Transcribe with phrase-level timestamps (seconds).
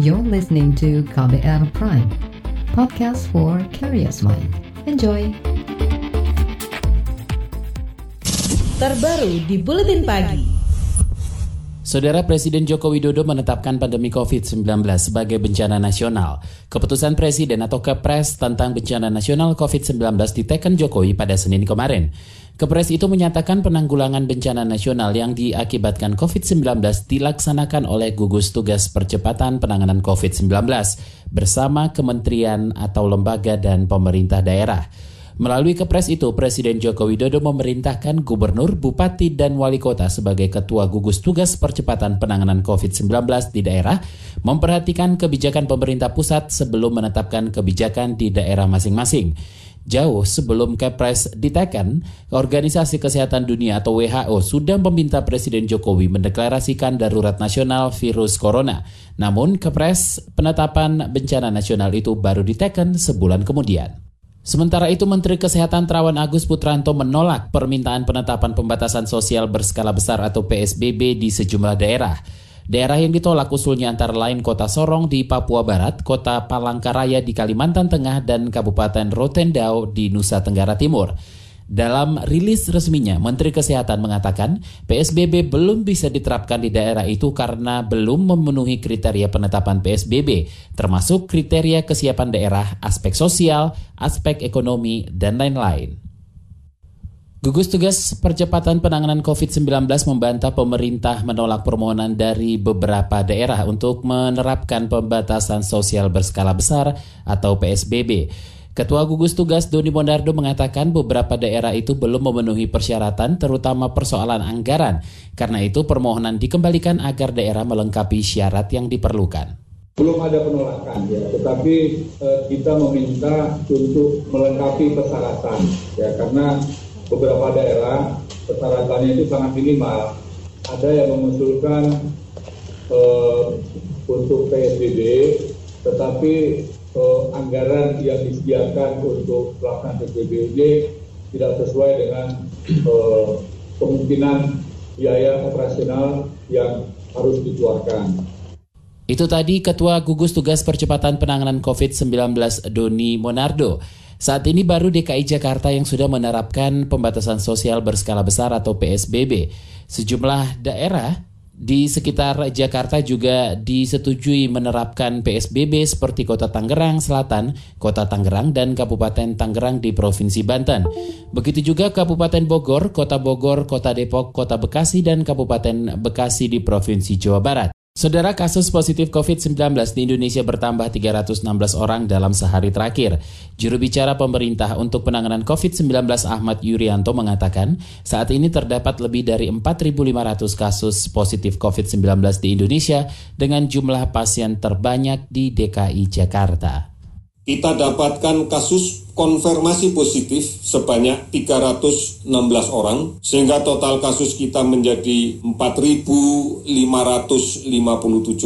[0.00, 2.08] You're listening to KBR Prime,
[2.72, 4.48] podcast for curious mind.
[4.88, 5.28] Enjoy!
[8.80, 10.49] Terbaru di Buletin Pagi.
[11.90, 14.62] Saudara Presiden Joko Widodo menetapkan pandemi COVID-19
[14.94, 16.38] sebagai bencana nasional.
[16.70, 22.14] Keputusan Presiden atau Kepres tentang bencana nasional COVID-19 diteken Jokowi pada Senin kemarin.
[22.54, 26.78] Kepres itu menyatakan penanggulangan bencana nasional yang diakibatkan COVID-19
[27.10, 30.46] dilaksanakan oleh gugus tugas percepatan penanganan COVID-19
[31.34, 34.86] bersama kementerian atau lembaga dan pemerintah daerah.
[35.40, 41.24] Melalui kepres itu, Presiden Joko Widodo memerintahkan gubernur, bupati, dan wali kota sebagai ketua gugus
[41.24, 43.08] tugas percepatan penanganan COVID-19
[43.48, 43.96] di daerah
[44.44, 49.32] memperhatikan kebijakan pemerintah pusat sebelum menetapkan kebijakan di daerah masing-masing.
[49.88, 57.40] Jauh sebelum Kepres diteken, Organisasi Kesehatan Dunia atau WHO sudah meminta Presiden Jokowi mendeklarasikan darurat
[57.40, 58.84] nasional virus corona.
[59.16, 64.09] Namun Kepres penetapan bencana nasional itu baru diteken sebulan kemudian.
[64.50, 70.42] Sementara itu, Menteri Kesehatan Terawan Agus Putranto menolak permintaan penetapan pembatasan sosial berskala besar atau
[70.42, 72.18] PSBB di sejumlah daerah.
[72.66, 77.86] Daerah yang ditolak usulnya antara lain Kota Sorong di Papua Barat, Kota Palangkaraya di Kalimantan
[77.86, 81.14] Tengah, dan Kabupaten Rotendao di Nusa Tenggara Timur.
[81.70, 84.58] Dalam rilis resminya, Menteri Kesehatan mengatakan
[84.90, 91.86] PSBB belum bisa diterapkan di daerah itu karena belum memenuhi kriteria penetapan PSBB, termasuk kriteria
[91.86, 95.94] kesiapan daerah, aspek sosial, aspek ekonomi, dan lain-lain.
[97.38, 105.62] Gugus Tugas Percepatan Penanganan COVID-19 membantah pemerintah menolak permohonan dari beberapa daerah untuk menerapkan pembatasan
[105.62, 108.28] sosial berskala besar atau PSBB.
[108.70, 115.02] Ketua Gugus Tugas Doni Mondardo mengatakan beberapa daerah itu belum memenuhi persyaratan terutama persoalan anggaran.
[115.34, 119.58] Karena itu permohonan dikembalikan agar daerah melengkapi syarat yang diperlukan.
[119.98, 121.76] Belum ada penolakan ya, tetapi
[122.22, 125.60] eh, kita meminta untuk melengkapi persyaratan
[125.98, 126.56] ya karena
[127.10, 130.14] beberapa daerah persyaratannya itu sangat minimal.
[130.70, 132.14] Ada yang mengusulkan
[132.92, 133.58] uh,
[134.06, 135.00] untuk PSBB,
[135.82, 136.34] tetapi
[136.94, 140.90] uh, anggaran yang disediakan untuk pelaksanaan ini
[141.30, 142.26] tidak sesuai dengan
[142.86, 143.38] uh,
[143.78, 144.38] kemungkinan
[144.98, 148.20] biaya operasional yang harus dikeluarkan.
[149.10, 152.38] Itu tadi Ketua Gugus Tugas Percepatan Penanganan COVID-19
[152.70, 153.82] Doni Monardo.
[154.20, 159.50] Saat ini baru DKI Jakarta yang sudah menerapkan pembatasan sosial berskala besar atau PSBB.
[159.90, 161.29] Sejumlah daerah
[161.60, 169.36] di sekitar Jakarta juga disetujui menerapkan PSBB seperti Kota Tangerang Selatan, Kota Tangerang, dan Kabupaten
[169.36, 170.88] Tangerang di Provinsi Banten.
[171.36, 177.20] Begitu juga Kabupaten Bogor, Kota Bogor, Kota Depok, Kota Bekasi, dan Kabupaten Bekasi di Provinsi
[177.20, 177.79] Jawa Barat.
[178.00, 181.44] Saudara kasus positif COVID-19 di Indonesia bertambah 316
[181.76, 183.20] orang dalam sehari terakhir.
[183.60, 190.00] Juru bicara pemerintah untuk penanganan COVID-19 Ahmad Yuryanto mengatakan, saat ini terdapat lebih dari 4.500
[190.56, 193.04] kasus positif COVID-19 di Indonesia
[193.36, 196.89] dengan jumlah pasien terbanyak di DKI Jakarta.
[197.40, 202.24] Kita dapatkan kasus konfirmasi positif sebanyak 316
[202.72, 206.64] orang, sehingga total kasus kita menjadi 4.557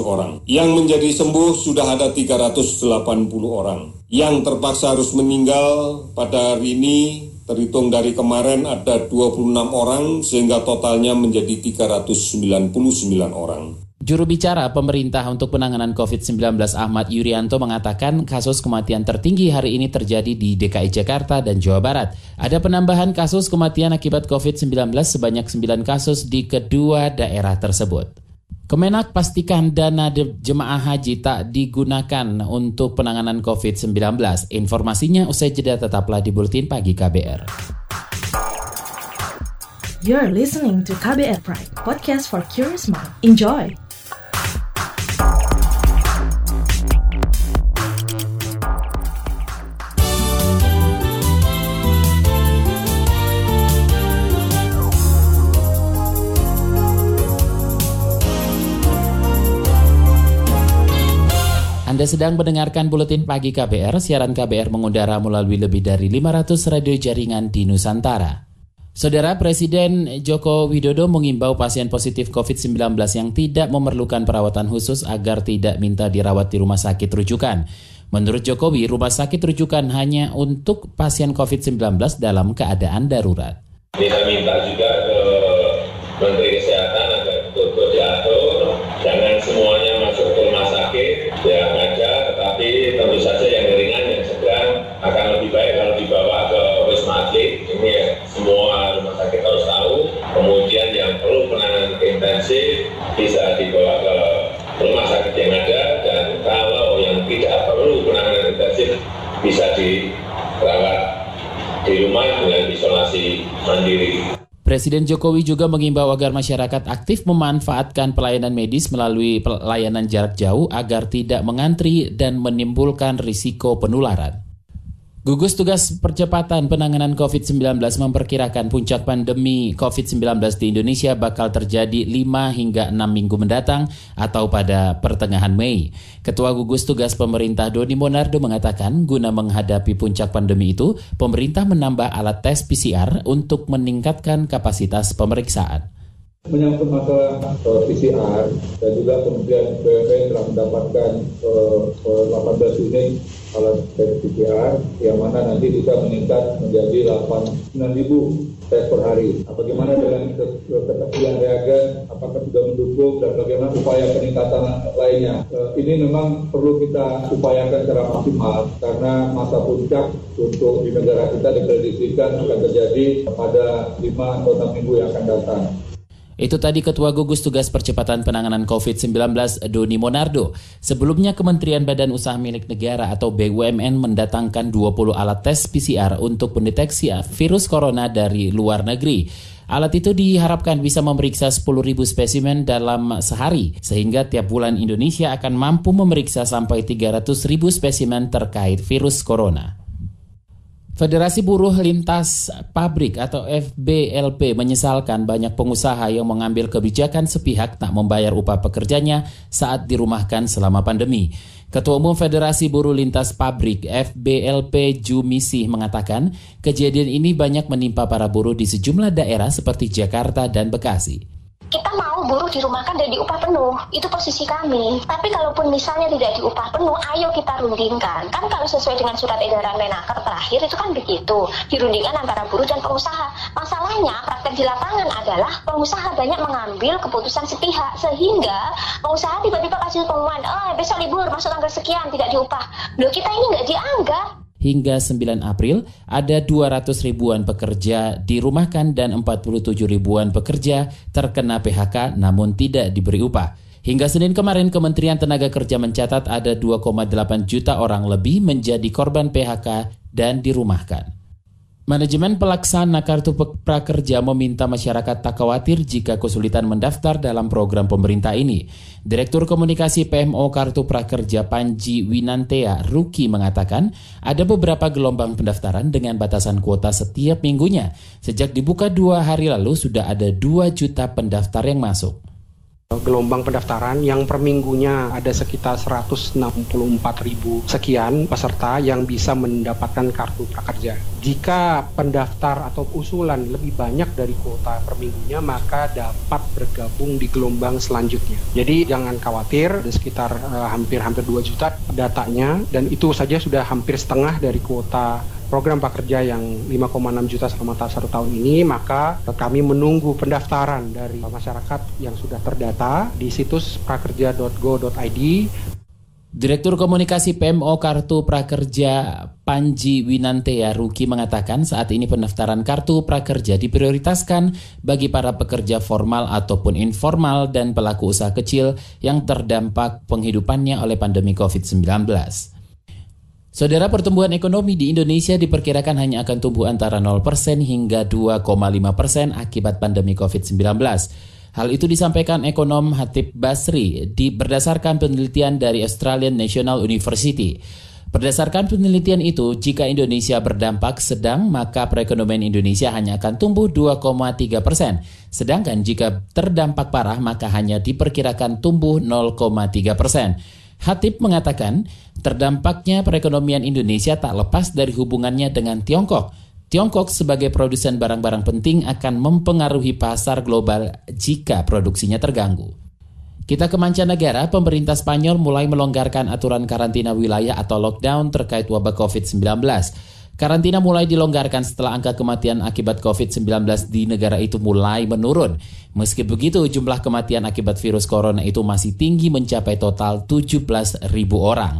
[0.03, 0.43] orang.
[0.47, 2.87] Yang menjadi sembuh sudah ada 380
[3.51, 3.95] orang.
[4.11, 6.99] Yang terpaksa harus meninggal pada hari ini
[7.45, 12.73] terhitung dari kemarin ada 26 orang, sehingga totalnya menjadi 399
[13.31, 13.84] orang.
[14.05, 20.29] Juru bicara pemerintah untuk penanganan COVID-19 Ahmad Yuryanto mengatakan kasus kematian tertinggi hari ini terjadi
[20.37, 22.13] di DKI Jakarta dan Jawa Barat.
[22.37, 28.13] Ada penambahan kasus kematian akibat COVID-19 sebanyak 9 kasus di kedua daerah tersebut.
[28.69, 34.21] Kemenak pastikan dana jemaah haji tak digunakan untuk penanganan COVID-19.
[34.53, 36.29] Informasinya usai jeda tetaplah di
[36.69, 37.41] Pagi KBR.
[40.05, 43.09] You're listening to KBR Pride, podcast for curious mind.
[43.25, 43.84] Enjoy!
[61.95, 67.55] Anda sedang mendengarkan Buletin Pagi KBR, siaran KBR mengudara melalui lebih dari 500 radio jaringan
[67.55, 68.51] di Nusantara.
[68.91, 75.79] Saudara Presiden Joko Widodo mengimbau pasien positif COVID-19 yang tidak memerlukan perawatan khusus agar tidak
[75.79, 77.71] minta dirawat di rumah sakit rujukan.
[78.11, 81.79] Menurut Jokowi, rumah sakit rujukan hanya untuk pasien COVID-19
[82.19, 83.63] dalam keadaan darurat.
[83.95, 85.19] Kita minta juga ke
[86.19, 86.54] Menteri
[112.15, 114.11] rumah dengan isolasi mandiri.
[114.65, 121.11] Presiden Jokowi juga mengimbau agar masyarakat aktif memanfaatkan pelayanan medis melalui pelayanan jarak jauh agar
[121.11, 124.44] tidak mengantri dan menimbulkan risiko penularan.
[125.25, 130.21] Gugus Tugas Percepatan Penanganan COVID-19 memperkirakan puncak pandemi COVID-19
[130.61, 133.89] di Indonesia bakal terjadi 5 hingga 6 minggu mendatang
[134.21, 135.97] atau pada pertengahan Mei.
[136.21, 142.45] Ketua Gugus Tugas Pemerintah Doni Monardo mengatakan guna menghadapi puncak pandemi itu, pemerintah menambah alat
[142.45, 146.04] tes PCR untuk meningkatkan kapasitas pemeriksaan
[146.53, 148.45] menyangkut masalah uh, eh, PCR
[148.77, 151.11] dan juga kemudian BUMN telah mendapatkan
[151.41, 152.25] uh, uh,
[152.61, 153.17] 18 unit
[153.57, 159.41] alat tes PCR yang mana nanti bisa meningkat menjadi 8 ribu tes per hari.
[159.41, 164.63] Nah, bagaimana dengan ketersediaan reagen, apakah sudah mendukung dan bagaimana upaya peningkatan
[165.01, 165.49] lainnya.
[165.49, 171.49] Uh, ini memang perlu kita upayakan secara maksimal karena masa puncak untuk di negara kita
[171.57, 175.63] diprediksikan akan terjadi pada 5 atau 6 minggu yang akan datang.
[176.35, 179.15] Itu tadi Ketua Gugus Tugas Percepatan Penanganan COVID-19
[179.71, 180.51] Doni Monardo.
[180.83, 187.15] Sebelumnya Kementerian Badan Usaha Milik Negara atau BUMN mendatangkan 20 alat tes PCR untuk mendeteksi
[187.39, 189.31] virus corona dari luar negeri.
[189.65, 195.89] Alat itu diharapkan bisa memeriksa 10.000 spesimen dalam sehari, sehingga tiap bulan Indonesia akan mampu
[195.95, 199.84] memeriksa sampai 300.000 spesimen terkait virus corona.
[200.95, 208.31] Federasi Buruh Lintas Pabrik atau FBLP menyesalkan banyak pengusaha yang mengambil kebijakan sepihak tak membayar
[208.31, 211.35] upah pekerjanya saat dirumahkan selama pandemi.
[211.75, 216.31] Ketua Umum Federasi Buruh Lintas Pabrik FBLP Jumisi mengatakan
[216.63, 221.34] kejadian ini banyak menimpa para buruh di sejumlah daerah seperti Jakarta dan Bekasi
[221.75, 225.03] kita mau buruh dirumahkan dan diupah penuh itu posisi kami.
[225.11, 228.31] Tapi kalaupun misalnya tidak diupah penuh ayo kita rundingkan.
[228.31, 231.39] Kan kalau sesuai dengan surat edaran Menaker terakhir itu kan begitu.
[231.75, 233.27] Dirundingkan antara buruh dan pengusaha.
[233.59, 238.71] Masalahnya praktek di lapangan adalah pengusaha banyak mengambil keputusan sepihak sehingga
[239.03, 242.65] pengusaha tiba-tiba kasih pengumuman oh besok libur masuk tanggal sekian tidak diupah.
[243.03, 244.34] Loh kita ini nggak dianggap
[244.65, 252.57] hingga 9 April ada 200 ribuan pekerja dirumahkan dan 47 ribuan pekerja terkena PHK namun
[252.57, 253.61] tidak diberi upah.
[253.85, 259.93] Hingga Senin kemarin Kementerian Tenaga Kerja mencatat ada 2,8 juta orang lebih menjadi korban PHK
[260.09, 261.24] dan dirumahkan.
[261.85, 268.65] Manajemen pelaksana Kartu Prakerja meminta masyarakat tak khawatir jika kesulitan mendaftar dalam program pemerintah ini.
[269.05, 273.93] Direktur Komunikasi PMO Kartu Prakerja Panji Winantea Ruki mengatakan
[274.25, 277.93] ada beberapa gelombang pendaftaran dengan batasan kuota setiap minggunya.
[278.25, 282.34] Sejak dibuka dua hari lalu sudah ada 2 juta pendaftar yang masuk
[283.03, 286.39] gelombang pendaftaran yang per minggunya ada sekitar 164
[287.25, 290.95] ribu sekian peserta yang bisa mendapatkan kartu prakerja.
[291.25, 297.81] Jika pendaftar atau usulan lebih banyak dari kuota per minggunya maka dapat bergabung di gelombang
[297.81, 298.37] selanjutnya.
[298.53, 303.97] Jadi jangan khawatir, ada sekitar uh, hampir-hampir 2 juta datanya dan itu saja sudah hampir
[303.97, 305.25] setengah dari kuota
[305.55, 312.03] program prakerja yang 5,6 juta selama satu tahun ini, maka kami menunggu pendaftaran dari masyarakat
[312.03, 315.21] yang sudah terdata di situs prakerja.go.id.
[316.35, 324.59] Direktur Komunikasi PMO Kartu Prakerja Panji Winantea Ruki mengatakan saat ini pendaftaran Kartu Prakerja diprioritaskan
[324.83, 331.39] bagi para pekerja formal ataupun informal dan pelaku usaha kecil yang terdampak penghidupannya oleh pandemi
[331.39, 332.11] COVID-19.
[333.55, 337.23] Saudara pertumbuhan ekonomi di Indonesia diperkirakan hanya akan tumbuh antara 0%
[337.63, 338.43] hingga 2,5%
[339.31, 340.59] akibat pandemi COVID-19.
[341.55, 347.55] Hal itu disampaikan ekonom Hatip Basri di berdasarkan penelitian dari Australian National University.
[348.11, 354.99] Berdasarkan penelitian itu, jika Indonesia berdampak sedang, maka perekonomian Indonesia hanya akan tumbuh 2,3 persen.
[355.31, 360.43] Sedangkan jika terdampak parah, maka hanya diperkirakan tumbuh 0,3 persen.
[360.85, 361.89] Hatip mengatakan,
[362.21, 366.37] terdampaknya perekonomian Indonesia tak lepas dari hubungannya dengan Tiongkok.
[366.69, 372.77] Tiongkok sebagai produsen barang-barang penting akan mempengaruhi pasar global jika produksinya terganggu.
[373.45, 379.41] Kita ke mancanegara, pemerintah Spanyol mulai melonggarkan aturan karantina wilayah atau lockdown terkait wabah COVID-19.
[380.35, 383.47] Karantina mulai dilonggarkan setelah angka kematian akibat COVID-19
[383.87, 385.55] di negara itu mulai menurun.
[385.95, 391.07] Meski begitu, jumlah kematian akibat virus corona itu masih tinggi mencapai total 17.000
[391.39, 391.79] orang.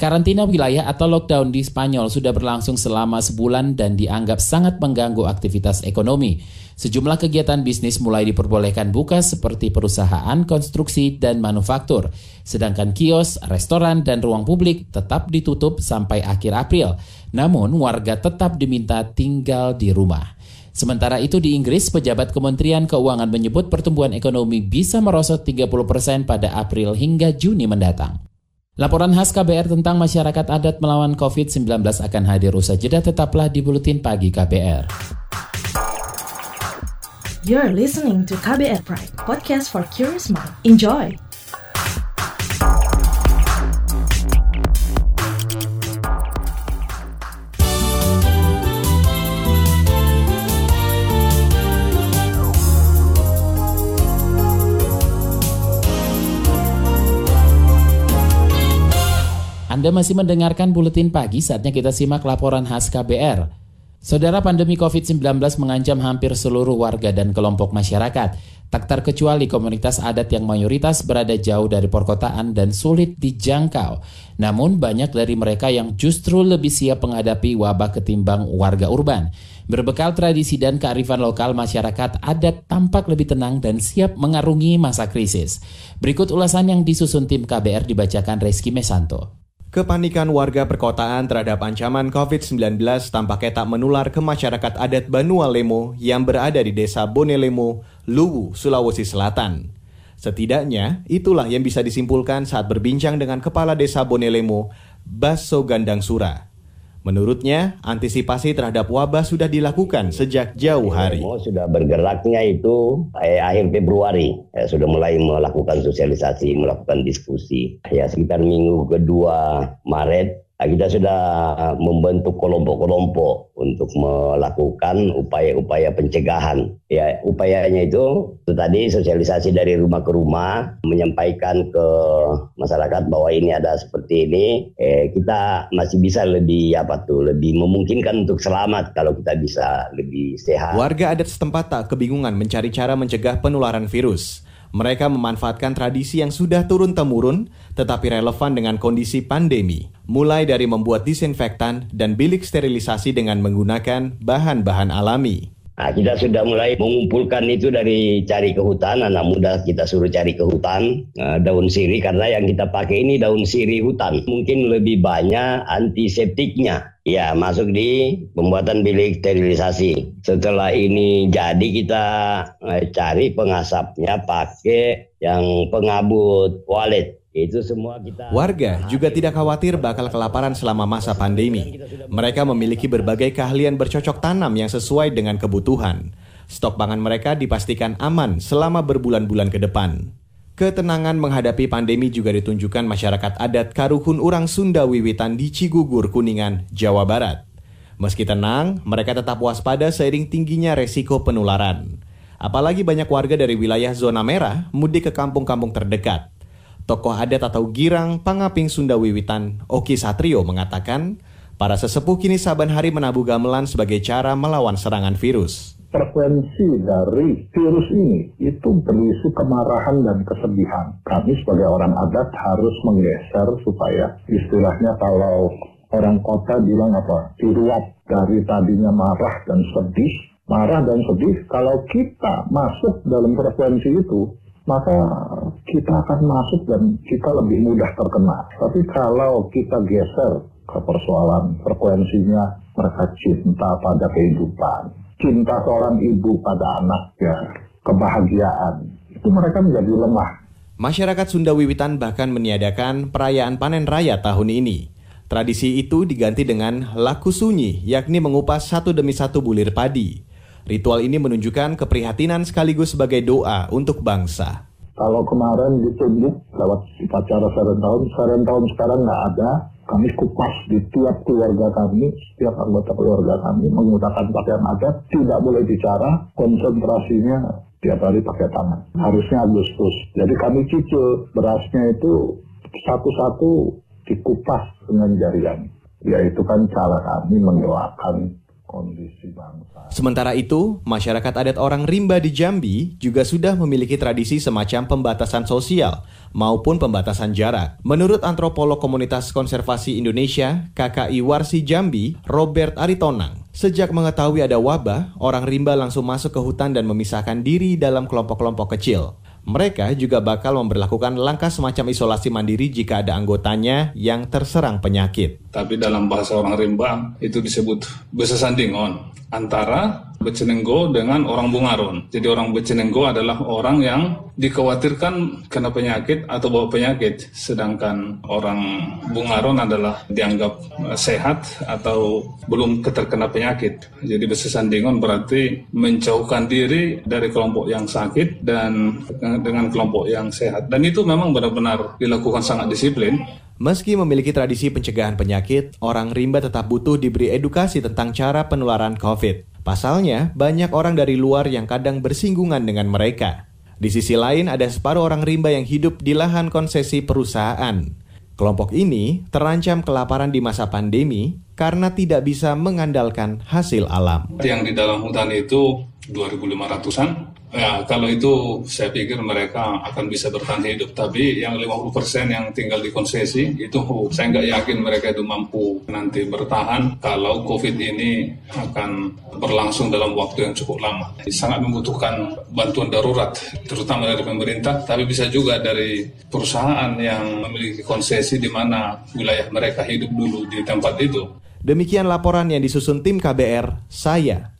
[0.00, 5.84] Karantina wilayah atau lockdown di Spanyol sudah berlangsung selama sebulan dan dianggap sangat mengganggu aktivitas
[5.84, 6.40] ekonomi.
[6.80, 12.08] Sejumlah kegiatan bisnis mulai diperbolehkan buka seperti perusahaan, konstruksi, dan manufaktur.
[12.40, 16.96] Sedangkan kios, restoran, dan ruang publik tetap ditutup sampai akhir April.
[17.30, 20.38] Namun warga tetap diminta tinggal di rumah.
[20.70, 26.94] Sementara itu di Inggris, pejabat Kementerian Keuangan menyebut pertumbuhan ekonomi bisa merosot 30% pada April
[26.94, 28.22] hingga Juni mendatang.
[28.78, 34.00] Laporan khas KBR tentang masyarakat adat melawan COVID-19 akan hadir usai jeda tetaplah di Buletin
[34.00, 34.88] Pagi KBR.
[37.44, 40.54] You're listening to KBR Pride, podcast for curious mind.
[40.64, 41.29] Enjoy!
[59.80, 63.48] Anda masih mendengarkan buletin pagi saatnya kita simak laporan khas KBR.
[63.96, 68.36] Saudara pandemi COVID-19 mengancam hampir seluruh warga dan kelompok masyarakat,
[68.68, 74.04] tak terkecuali komunitas adat yang mayoritas berada jauh dari perkotaan dan sulit dijangkau.
[74.36, 79.32] Namun banyak dari mereka yang justru lebih siap menghadapi wabah ketimbang warga urban.
[79.64, 85.64] Berbekal tradisi dan kearifan lokal, masyarakat adat tampak lebih tenang dan siap mengarungi masa krisis.
[86.04, 89.39] Berikut ulasan yang disusun tim KBR dibacakan Reski Mesanto.
[89.70, 96.26] Kepanikan warga perkotaan terhadap ancaman COVID-19 tampaknya tak menular ke masyarakat adat Banua Lemo yang
[96.26, 99.70] berada di desa Bonelemo, Luwu, Sulawesi Selatan.
[100.18, 104.74] Setidaknya, itulah yang bisa disimpulkan saat berbincang dengan Kepala Desa Bonelemo,
[105.06, 106.49] Baso Gandang Sura.
[107.00, 111.24] Menurutnya, antisipasi terhadap wabah sudah dilakukan sejak jauh hari.
[111.40, 117.80] Sudah bergeraknya itu eh, akhir Februari, eh, sudah mulai melakukan sosialisasi, melakukan diskusi.
[117.88, 121.20] Ya sekitar minggu kedua Maret kita sudah
[121.80, 126.68] membentuk kelompok-kelompok untuk melakukan upaya-upaya pencegahan.
[126.92, 131.86] Ya, upayanya itu, itu tadi sosialisasi dari rumah ke rumah, menyampaikan ke
[132.60, 134.46] masyarakat bahwa ini ada seperti ini.
[134.76, 140.36] Eh, kita masih bisa lebih apa tuh, lebih memungkinkan untuk selamat kalau kita bisa lebih
[140.36, 140.76] sehat.
[140.76, 144.49] Warga adat setempat tak kebingungan mencari cara mencegah penularan virus.
[144.70, 151.90] Mereka memanfaatkan tradisi yang sudah turun-temurun tetapi relevan dengan kondisi pandemi, mulai dari membuat disinfektan
[151.90, 155.59] dan bilik sterilisasi dengan menggunakan bahan-bahan alami.
[155.80, 160.36] Nah, kita sudah mulai mengumpulkan itu dari cari ke hutan, anak muda kita suruh cari
[160.36, 164.20] ke hutan, uh, daun siri karena yang kita pakai ini daun siri hutan.
[164.28, 166.84] Mungkin lebih banyak antiseptiknya.
[167.08, 170.20] Ya, masuk di pembuatan bilik sterilisasi.
[170.20, 172.04] Setelah ini jadi kita
[172.60, 177.19] uh, cari pengasapnya pakai yang pengabut walet.
[177.30, 181.78] Itu semua kita Warga juga tidak khawatir bakal kelaparan selama masa pandemi.
[182.10, 186.10] Mereka memiliki berbagai keahlian bercocok tanam yang sesuai dengan kebutuhan.
[186.50, 190.10] Stok pangan mereka dipastikan aman selama berbulan-bulan ke depan.
[190.58, 197.06] Ketenangan menghadapi pandemi juga ditunjukkan masyarakat adat Karuhun Urang Sunda Wiwitan di Cigugur, Kuningan, Jawa
[197.06, 197.46] Barat.
[198.02, 202.02] Meski tenang, mereka tetap waspada seiring tingginya resiko penularan.
[202.42, 206.39] Apalagi banyak warga dari wilayah zona merah mudik ke kampung-kampung terdekat.
[206.90, 211.22] Tokoh adat atau Girang Pangaping Sunda Wiwitan, Oki Satrio mengatakan,
[211.54, 215.78] para sesepuh kini saban hari menabuh gamelan sebagai cara melawan serangan virus.
[215.94, 220.98] Frekuensi dari virus ini itu berisi kemarahan dan kesedihan.
[221.06, 225.54] Kami sebagai orang adat harus menggeser supaya istilahnya kalau
[225.94, 230.10] orang kota bilang apa, diruap dari tadinya marah dan sedih,
[230.50, 234.34] marah dan sedih, kalau kita masuk dalam frekuensi itu,
[234.70, 234.94] maka
[235.66, 238.46] kita akan masuk dan kita lebih mudah terkena.
[238.54, 246.78] Tapi kalau kita geser ke persoalan frekuensinya, mereka cinta pada kehidupan, cinta seorang ibu pada
[246.78, 247.34] anaknya,
[247.82, 250.30] kebahagiaan, itu mereka menjadi lemah.
[250.78, 254.94] Masyarakat Sunda Wiwitan bahkan meniadakan perayaan panen raya tahun ini.
[255.26, 260.29] Tradisi itu diganti dengan laku sunyi, yakni mengupas satu demi satu bulir padi.
[260.68, 264.70] Ritual ini menunjukkan keprihatinan sekaligus sebagai doa untuk bangsa.
[265.00, 269.50] Kalau kemarin ditunjuk lewat upacara seren tahun, seren tahun sekarang nggak ada.
[269.88, 275.66] Kami kupas di tiap keluarga kami, setiap anggota keluarga kami menggunakan pakaian adat, tidak boleh
[275.66, 278.80] bicara, konsentrasinya tiap hari pakai tangan.
[278.94, 279.94] Harusnya Agustus.
[280.14, 282.38] Jadi kami cicil berasnya itu
[282.86, 283.74] satu-satu
[284.06, 285.66] dikupas dengan jarian.
[286.04, 288.39] Ya itu kan cara kami mendoakan
[288.70, 289.90] kondisi bangsa.
[289.90, 296.06] Sementara itu, masyarakat adat orang rimba di Jambi juga sudah memiliki tradisi semacam pembatasan sosial
[296.30, 297.82] maupun pembatasan jarak.
[297.82, 305.42] Menurut antropolog Komunitas Konservasi Indonesia, KKI Warsi Jambi, Robert Aritonang, sejak mengetahui ada wabah, orang
[305.42, 309.18] rimba langsung masuk ke hutan dan memisahkan diri dalam kelompok-kelompok kecil.
[309.40, 315.40] Mereka juga bakal memperlakukan langkah semacam isolasi mandiri jika ada anggotanya yang terserang penyakit.
[315.50, 317.82] Tapi dalam bahasa orang rimba itu disebut
[318.14, 321.96] besesandingon antara Becenenggo dengan orang Bungaron.
[322.12, 324.02] Jadi orang Becenenggo adalah orang yang
[324.36, 328.84] dikhawatirkan kena penyakit atau bawa penyakit, sedangkan orang
[329.16, 330.60] Bungaron adalah dianggap
[330.92, 332.20] sehat atau
[332.52, 333.88] belum terkena penyakit.
[334.04, 339.00] Jadi besesandingon berarti menjauhkan diri dari kelompok yang sakit dan
[339.40, 340.68] dengan kelompok yang sehat.
[340.68, 343.24] Dan itu memang benar-benar dilakukan sangat disiplin.
[343.60, 349.60] Meski memiliki tradisi pencegahan penyakit, orang rimba tetap butuh diberi edukasi tentang cara penularan COVID.
[349.60, 353.52] Pasalnya, banyak orang dari luar yang kadang bersinggungan dengan mereka.
[353.76, 357.84] Di sisi lain, ada separuh orang rimba yang hidup di lahan konsesi perusahaan.
[358.32, 364.24] Kelompok ini terancam kelaparan di masa pandemi karena tidak bisa mengandalkan hasil alam.
[364.40, 370.62] Yang di dalam hutan itu 2.500-an, Ya, kalau itu saya pikir mereka akan bisa bertahan
[370.62, 370.94] hidup.
[370.94, 373.78] Tapi yang 50% yang tinggal di konsesi itu
[374.14, 380.46] saya nggak yakin mereka itu mampu nanti bertahan kalau COVID ini akan berlangsung dalam waktu
[380.46, 381.10] yang cukup lama.
[381.26, 383.34] Sangat membutuhkan bantuan darurat,
[383.66, 389.82] terutama dari pemerintah, tapi bisa juga dari perusahaan yang memiliki konsesi di mana wilayah mereka
[389.82, 391.26] hidup dulu di tempat itu.
[391.60, 394.59] Demikian laporan yang disusun tim KBR, saya,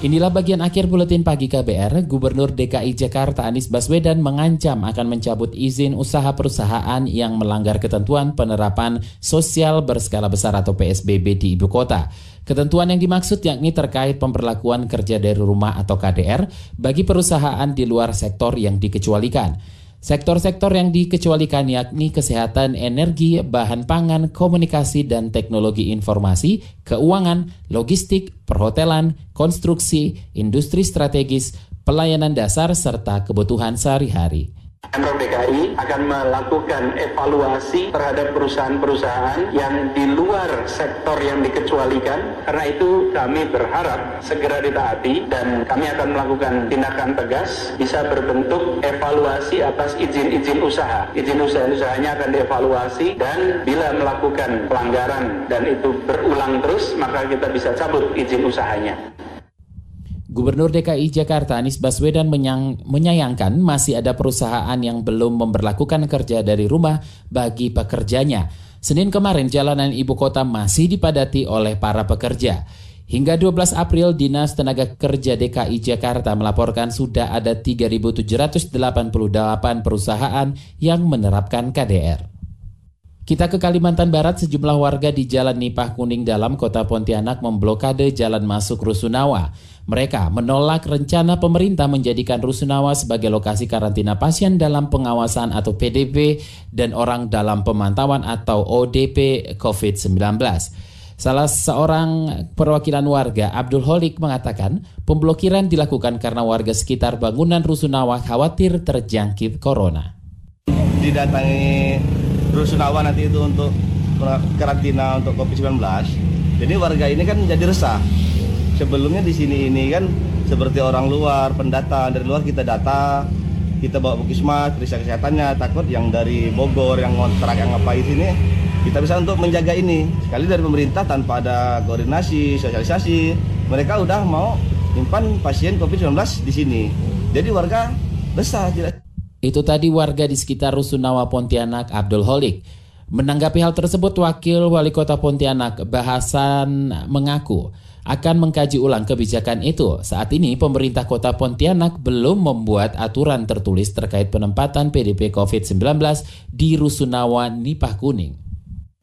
[0.00, 2.08] Inilah bagian akhir buletin pagi KBR.
[2.08, 9.04] Gubernur DKI Jakarta Anies Baswedan mengancam akan mencabut izin usaha perusahaan yang melanggar ketentuan penerapan
[9.20, 12.08] sosial berskala besar atau PSBB di ibu kota.
[12.48, 16.48] Ketentuan yang dimaksud yakni terkait pemberlakuan kerja dari rumah atau KDR
[16.80, 19.79] bagi perusahaan di luar sektor yang dikecualikan.
[20.00, 29.20] Sektor-sektor yang dikecualikan yakni kesehatan, energi, bahan pangan, komunikasi dan teknologi informasi, keuangan, logistik, perhotelan,
[29.36, 31.52] konstruksi, industri strategis,
[31.84, 34.56] pelayanan dasar, serta kebutuhan sehari-hari.
[34.90, 42.42] Pemprov DKI akan melakukan evaluasi terhadap perusahaan-perusahaan yang di luar sektor yang dikecualikan.
[42.42, 49.62] Karena itu kami berharap segera ditaati dan kami akan melakukan tindakan tegas bisa berbentuk evaluasi
[49.62, 51.06] atas izin-izin usaha.
[51.14, 57.72] Izin usaha-usahanya akan dievaluasi dan bila melakukan pelanggaran dan itu berulang terus maka kita bisa
[57.78, 58.98] cabut izin usahanya.
[60.30, 66.70] Gubernur DKI Jakarta Anies Baswedan menyang, menyayangkan masih ada perusahaan yang belum memperlakukan kerja dari
[66.70, 68.46] rumah bagi pekerjanya.
[68.78, 72.62] Senin kemarin jalanan ibu kota masih dipadati oleh para pekerja.
[73.10, 78.70] Hingga 12 April, Dinas Tenaga Kerja DKI Jakarta melaporkan sudah ada 3.788
[79.82, 82.30] perusahaan yang menerapkan KDR.
[83.30, 88.42] Kita ke Kalimantan Barat, sejumlah warga di Jalan Nipah Kuning dalam kota Pontianak memblokade jalan
[88.42, 89.54] masuk Rusunawa.
[89.90, 96.38] Mereka menolak rencana pemerintah menjadikan Rusunawa sebagai lokasi karantina pasien dalam pengawasan atau PDP
[96.70, 100.14] dan orang dalam pemantauan atau ODP COVID-19.
[101.18, 108.86] Salah seorang perwakilan warga, Abdul Holik, mengatakan pemblokiran dilakukan karena warga sekitar bangunan Rusunawa khawatir
[108.86, 110.14] terjangkit corona.
[111.02, 111.98] Didatangi
[112.54, 113.74] Rusunawa nanti itu untuk
[114.54, 115.82] karantina untuk COVID-19,
[116.62, 117.98] jadi warga ini kan jadi resah
[118.80, 120.08] sebelumnya di sini ini kan
[120.48, 123.28] seperti orang luar, pendatang dari luar kita data,
[123.84, 128.28] kita bawa bukismas, periksa kesehatannya, takut yang dari Bogor, yang ngontrak, yang apa di sini,
[128.88, 130.08] kita bisa untuk menjaga ini.
[130.24, 133.36] Sekali dari pemerintah tanpa ada koordinasi, sosialisasi,
[133.68, 134.56] mereka udah mau
[134.96, 136.16] nyimpan pasien COVID-19
[136.48, 136.82] di sini.
[137.36, 137.92] Jadi warga
[138.32, 138.72] besar.
[139.40, 142.64] Itu tadi warga di sekitar Rusunawa Pontianak Abdul Holik.
[143.10, 150.00] Menanggapi hal tersebut, Wakil Wali Kota Pontianak Bahasan mengaku akan mengkaji ulang kebijakan itu.
[150.02, 155.78] Saat ini pemerintah kota Pontianak belum membuat aturan tertulis terkait penempatan PDP COVID-19
[156.50, 158.49] di Rusunawa Nipah Kuning.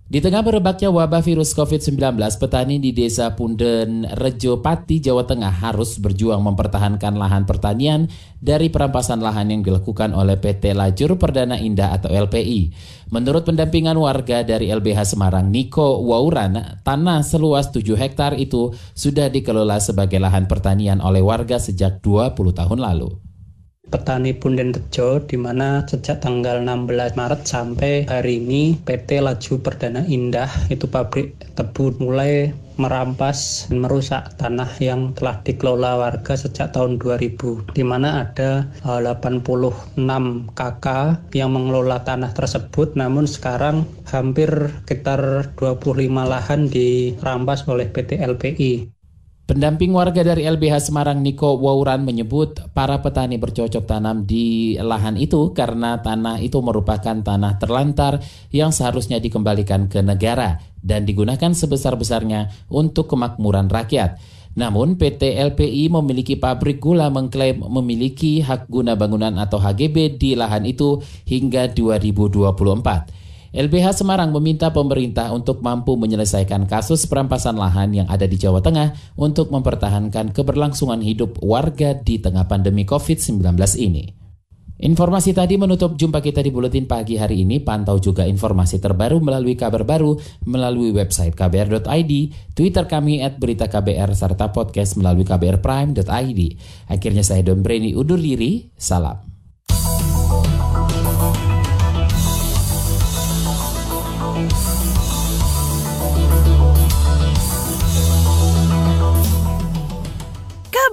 [0.08, 2.00] Di tengah merebaknya wabah virus COVID-19,
[2.40, 8.08] petani di Desa Punden, Rejo Pati, Jawa Tengah harus berjuang mempertahankan lahan pertanian
[8.40, 12.72] dari perampasan lahan yang dilakukan oleh PT Lajur Perdana Indah atau LPI.
[13.12, 19.84] Menurut pendampingan warga dari LBH Semarang, Niko Wauran, tanah seluas 7 hektar itu sudah dikelola
[19.84, 23.27] sebagai lahan pertanian oleh warga sejak 20 tahun lalu
[23.88, 30.04] petani Punden Tejo di mana sejak tanggal 16 Maret sampai hari ini PT Laju Perdana
[30.06, 37.02] Indah itu pabrik tebu mulai merampas dan merusak tanah yang telah dikelola warga sejak tahun
[37.02, 40.86] 2000 di mana ada 86 eh, KK
[41.34, 42.94] yang mengelola tanah tersebut.
[42.94, 44.50] Namun sekarang hampir
[44.86, 48.97] sekitar 25 lahan dirampas oleh PT LPI
[49.48, 55.56] Pendamping warga dari LBH Semarang Niko Wauran menyebut para petani bercocok tanam di lahan itu
[55.56, 58.20] karena tanah itu merupakan tanah terlantar
[58.52, 64.20] yang seharusnya dikembalikan ke negara dan digunakan sebesar-besarnya untuk kemakmuran rakyat.
[64.60, 70.68] Namun PT LPI memiliki pabrik gula mengklaim memiliki hak guna bangunan atau HGB di lahan
[70.68, 73.27] itu hingga 2024.
[73.56, 79.16] LBH Semarang meminta pemerintah untuk mampu menyelesaikan kasus perampasan lahan yang ada di Jawa Tengah
[79.16, 83.44] untuk mempertahankan keberlangsungan hidup warga di tengah pandemi COVID-19
[83.80, 84.18] ini.
[84.78, 87.58] Informasi tadi menutup jumpa kita di Buletin Pagi hari ini.
[87.58, 90.14] Pantau juga informasi terbaru melalui kabar baru
[90.46, 92.12] melalui website kbr.id,
[92.54, 96.42] Twitter kami at berita KBR, serta podcast melalui kbrprime.id.
[96.94, 99.37] Akhirnya saya Don Breni undur diri, salam.